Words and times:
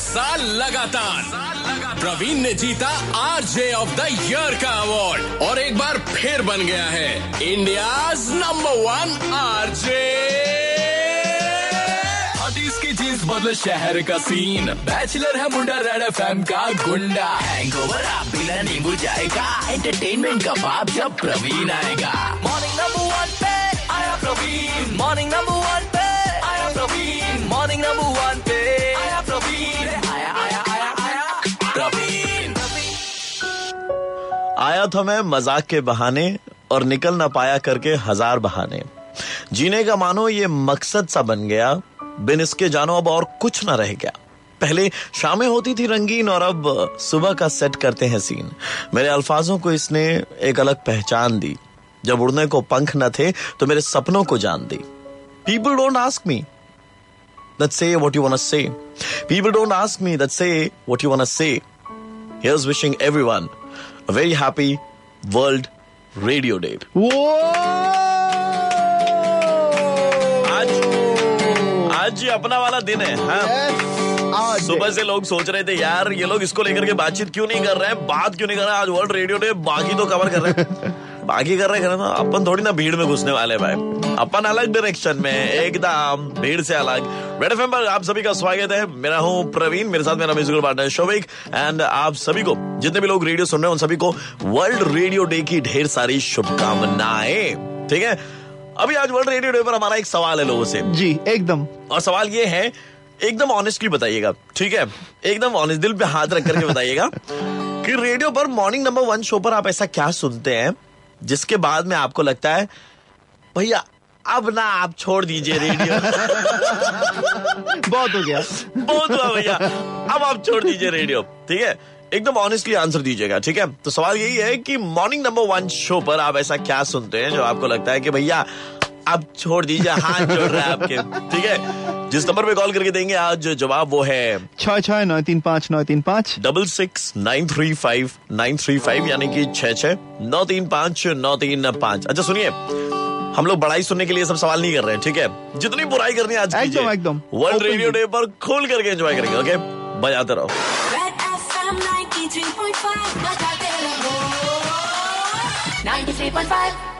साल 0.00 0.40
लगातार। 0.56 1.98
प्रवीण 2.00 2.36
ने 2.36 2.52
जीता 2.54 2.88
आरजे 3.16 3.72
ऑफ़ 3.72 3.94
द 3.96 4.06
ईयर 4.12 4.54
का 4.54 4.70
अवार्ड 4.82 5.42
और 5.42 5.58
एक 5.58 5.78
बार 5.78 5.98
फिर 6.08 6.42
बन 6.42 6.66
गया 6.66 6.86
है 6.86 7.42
इंडिया 7.42 8.12
नंबर 8.12 8.74
वन 8.86 9.34
आरजे। 9.34 10.00
की 12.82 12.92
चीज़ 12.92 13.24
बदले 13.26 13.54
शहर 13.54 14.00
का 14.02 14.16
सीन 14.18 14.66
बैचलर 14.84 15.36
है 15.36 15.48
मुंडा 15.48 15.76
रेड 15.78 16.02
एफ़ 16.02 16.20
का 16.50 16.62
गुंडा। 16.84 17.26
हैंगओवर 17.40 18.04
आप 18.04 18.26
बिना 18.26 18.60
नींबू 18.62 18.94
जाएगा 18.94 19.48
एंटरटेनमेंट 19.70 20.44
का 20.44 20.52
बाप 20.52 20.90
जब 20.90 21.16
प्रवीण 21.16 21.70
आएगा। 21.70 22.12
मॉर्निंग 22.42 22.69
आया 34.60 34.86
था 34.86 35.02
मैं 35.02 35.20
मज़ाक 35.22 35.64
के 35.66 35.80
बहाने 35.80 36.24
और 36.70 36.84
निकल 36.84 37.14
ना 37.14 37.28
पाया 37.28 37.58
करके 37.58 37.94
हज़ार 37.98 38.38
बहाने। 38.38 38.82
जीने 39.52 39.82
का 39.84 39.96
मानो 39.96 40.28
ये 40.28 40.46
मकसद 40.46 41.08
सा 41.08 41.22
बन 41.22 41.46
गया, 41.48 41.72
बिन 42.20 42.40
इसके 42.40 42.68
जानो 42.68 42.96
अब 42.96 43.08
और 43.08 43.24
कुछ 43.40 43.64
ना 43.64 43.74
रह 43.74 43.92
गया। 43.94 44.12
पहले 44.60 44.88
शामें 45.14 45.46
होती 45.46 45.74
थी 45.74 45.86
रंगीन 45.86 46.28
और 46.28 46.42
अब 46.42 46.96
सुबह 47.00 47.32
का 47.32 47.48
सेट 47.48 47.76
करते 47.76 48.06
हैं 48.06 48.18
सीन। 48.18 48.50
मेरे 48.94 49.08
अल्फाजों 49.08 49.58
को 49.58 49.72
इसने 49.72 50.04
एक 50.42 50.60
अलग 50.60 50.84
पहचान 50.86 51.38
दी। 51.38 51.56
जब 52.04 52.20
उड़ने 52.20 52.46
को 52.46 52.60
पंख 52.60 52.92
न 52.96 53.08
थे 53.18 53.32
तो 53.32 53.66
मेरे 53.66 53.80
सपनों 53.80 54.24
को 54.24 54.38
जान 54.38 54.66
दी। 54.66 54.84
People 55.46 55.76
don't 55.76 55.96
ask 55.96 56.26
me 56.26 56.44
that 57.58 57.72
say 57.72 57.94
want 57.96 58.32
to 58.32 58.38
say. 58.38 58.70
People 59.28 59.52
don't 59.52 59.72
ask 59.72 60.00
me 60.00 60.16
that 60.16 60.30
say 60.32 60.70
what 60.86 61.02
you 61.02 61.10
want 61.10 61.20
to 61.20 61.26
say. 61.26 61.60
Here's 62.42 62.66
wishing 62.66 62.94
everyone 63.00 63.48
a 64.08 64.12
very 64.12 64.32
happy 64.32 64.78
World 65.32 65.68
Radio 66.14 66.58
Day. 66.58 66.78
आज 70.50 70.70
आज 71.96 72.22
ये 72.24 72.30
अपना 72.30 72.58
वाला 72.58 72.80
दिन 72.90 73.00
है 73.00 73.14
हाँ। 73.26 73.42
Yes. 73.48 74.66
सुबह 74.66 74.90
से 74.90 75.02
लोग 75.02 75.24
सोच 75.24 75.48
रहे 75.50 75.64
थे 75.64 75.74
यार 75.80 76.12
ये 76.12 76.26
लोग 76.26 76.42
इसको 76.42 76.62
लेकर 76.62 76.86
के 76.86 76.92
बातचीत 77.02 77.30
क्यों 77.34 77.46
नहीं 77.46 77.62
कर 77.64 77.76
रहे 77.76 77.88
हैं? 77.88 78.06
बात 78.06 78.34
क्यों 78.36 78.48
नहीं 78.48 78.56
कर 78.58 78.64
रहे 78.64 78.72
हैं? 78.74 78.80
आज 78.82 78.88
वर्ल्ड 78.88 79.12
रेडियो 79.12 79.38
डे 79.38 79.52
बाकी 79.68 79.94
तो 79.94 80.06
कवर 80.06 80.28
कर 80.28 80.42
रहे 80.42 80.52
हैं। 80.58 80.94
बाकी 81.30 81.56
कर 81.58 81.70
रहे 81.70 81.80
हैं 81.80 81.96
ना 81.96 82.06
अपन 82.18 82.46
थोड़ी 82.46 82.62
ना 82.62 82.70
भीड़ 82.72 82.94
में 82.96 83.06
घुसने 83.06 83.32
वाले 83.32 83.56
भाई। 83.58 83.74
अपन 84.18 84.44
अलग 84.44 84.72
डायरेक्शन 84.72 85.16
में 85.16 85.50
एकदम 85.50 86.28
भीड़ 86.40 86.60
से 86.60 86.74
अलग। 86.74 87.04
रेड 87.42 87.52
एफएम 87.52 87.70
पर 87.70 87.86
आप 87.86 88.02
सभी 88.04 88.22
का 88.22 88.32
स्वागत 88.32 88.72
है। 88.72 88.86
मेरा 88.96 89.18
हूँ 89.18 89.50
प्रवीण 89.52 89.88
मेरे 89.88 90.04
साथ 90.04 90.16
मेरा 90.16 90.34
म्यूजिकल 90.34 90.60
पार्टनर 90.60 90.88
शोभिक 90.88 91.26
एंड 91.54 91.82
आप 91.82 92.14
सभी 92.16 92.42
को 92.42 92.54
जितने 92.80 93.00
भी 93.00 93.08
लोग 93.08 93.24
रेडियो 93.24 93.46
सुन 93.46 93.62
रहे 93.62 93.68
हैं 93.68 93.72
उन 93.72 93.78
सभी 93.78 93.96
को 93.96 94.10
वर्ल्ड 94.44 94.82
रेडियो 94.94 95.24
डे 95.24 95.40
की 95.42 95.60
ढेर 95.60 95.86
सारी 95.86 96.18
शुभकामनाएँ। 96.22 97.54
ठीक 97.90 98.02
है? 98.02 98.18
अभी 98.78 98.94
आज 98.94 99.10
वर्ल्ड 99.10 99.28
रेडियो 99.28 99.52
डे 99.52 99.62
पर 99.62 99.74
हमारा 99.74 99.96
एक 99.96 100.06
सवाल 100.06 100.40
है 100.40 100.46
लोगों 100.46 100.64
से। 100.64 100.82
जी 100.92 101.18
एकदम। 101.28 101.66
और 101.90 102.00
सवाल 102.00 102.28
ये 102.28 102.44
है 102.46 102.70
एकदम 103.24 103.50
ऑनेस्टली 103.52 103.88
बताइएगा 103.88 104.32
ठीक 104.56 104.74
है? 104.74 104.86
एकदम 105.24 105.54
ऑनेस्ट 105.54 105.80
दिल 105.80 105.92
पे 105.92 106.04
हाथ 106.08 106.26
रख 106.32 106.46
करके 106.46 106.66
बताइएगा 106.66 107.10
कि 107.30 108.02
रेडियो 108.02 108.30
पर 108.30 108.46
मॉर्निंग 108.58 108.84
नंबर 108.84 109.02
वन 109.06 109.22
शो 109.22 109.38
पर 109.38 109.54
आप 109.54 109.66
ऐसा 109.66 109.86
क्या 109.88 110.10
सुनते 110.18 110.54
हैं? 110.54 110.74
जिसके 111.22 111.56
बाद 111.56 111.86
में 111.86 111.96
आपको 111.96 112.22
लगता 112.22 112.54
है 112.54 112.68
भैया 113.58 113.84
अब 114.26 114.54
ना 114.54 114.62
आप 114.62 114.94
छोड़ 114.98 115.24
दीजिए 115.24 115.58
रेडियो। 115.58 115.98
बहुत 117.90 118.14
हो 118.14 118.22
गया। 118.22 118.40
बहुत 118.76 119.10
हुआ 119.10 119.34
भैया। 119.34 119.54
अब 120.14 120.22
आप 120.22 120.44
छोड़ 120.46 120.64
दीजिए 120.64 120.90
रेडियो। 120.90 121.22
ठीक 121.22 121.60
है? 121.60 121.78
एकदम 122.14 122.32
ऑनेस्टली 122.32 122.74
आंसर 122.74 122.98
दीजिएगा 122.98 123.38
ठीक 123.38 123.58
है? 123.58 123.66
तो 123.72 123.90
सवाल 123.90 124.16
यही 124.16 124.36
है 124.36 124.56
कि 124.56 124.76
मॉर्निंग 124.76 125.26
नंबर 125.26 125.42
वन 125.42 125.68
शो 125.68 126.00
पर 126.00 126.20
आप 126.20 126.36
ऐसा 126.36 126.56
क्या 126.56 126.82
सुनते 126.84 127.22
हैं 127.22 127.30
जो 127.30 127.42
आपको 127.42 127.66
लगता 127.66 127.92
है 127.92 128.00
कि 128.00 128.10
भैया 128.10 128.44
अब 129.08 129.24
छोड़ 129.38 129.64
दीजिए 129.66 129.92
हाथ 129.92 130.26
जोड़ 130.26 130.48
रहे 130.50 130.60
हैं 130.62 130.70
आपके। 130.72 130.96
ठीक 131.30 131.44
है? 131.44 132.08
जिस 132.10 132.26
नंबर 132.28 132.46
पे 132.46 132.54
कॉल 132.54 132.72
करके 132.72 132.90
देंगे 132.90 133.14
आज 133.14 133.38
जो 133.38 133.54
जवाब 133.54 133.90
वो 133.90 134.02
है। 134.02 134.48
छः 134.58 134.80
छः 134.80 135.04
नौ 135.04 135.20
तीन 135.22 135.40
पाँच 135.40 135.70
नौ 135.70 135.82
तीन 135.84 136.00
पाँच। 136.02 136.34
Double 136.40 136.64
six 136.66 137.12
nine 137.16 137.46
three 137.48 137.72
five 137.74 138.10
nine 138.32 138.56
three 138.56 138.78
five 138.78 139.06
यानी 139.08 139.28
कि 139.34 139.44
छह 139.54 139.72
छह 139.72 139.96
नौ 140.20 140.44
तीन 140.44 140.66
पाँच 140.68 141.06
नौ 141.06 141.36
तीन 141.36 141.70
पाँच। 141.72 142.06
अच्छा 142.06 142.22
सुनिए 142.22 142.48
हम 143.36 143.46
लोग 143.46 143.58
बड़ाई 143.60 143.82
सुनने 143.82 144.06
के 144.06 144.12
लिए 144.12 144.24
सब 144.24 144.36
सवाल 144.36 144.60
नहीं 144.62 144.74
कर 144.74 144.84
रहे 144.84 144.94
हैं 144.94 145.02
ठीक 145.04 145.16
है? 145.16 145.28
जितनी 145.58 145.84
बुराई 145.84 146.12
करनी 146.12 146.34
है 146.34 146.40
आज 146.40 146.54
एकदम, 146.54 146.90
एकदम। 146.90 147.20
वर्ल्ड 147.34 147.62
रेडियो 147.62 147.90
डे 147.90 148.04
पर 148.06 148.26
खोल 148.42 148.66
करके 148.66 148.88
एंजॉय 148.88 149.16
करेंगे 149.16 149.38
ओके 149.38 149.56
बजाते 150.00 150.34
रहो। 150.34 150.46
Red 150.92 151.22
FM 151.36 151.80
93.5 151.80 153.16
बजाते 153.24 153.70
रहो। 153.84 154.14
93.5 155.84 156.90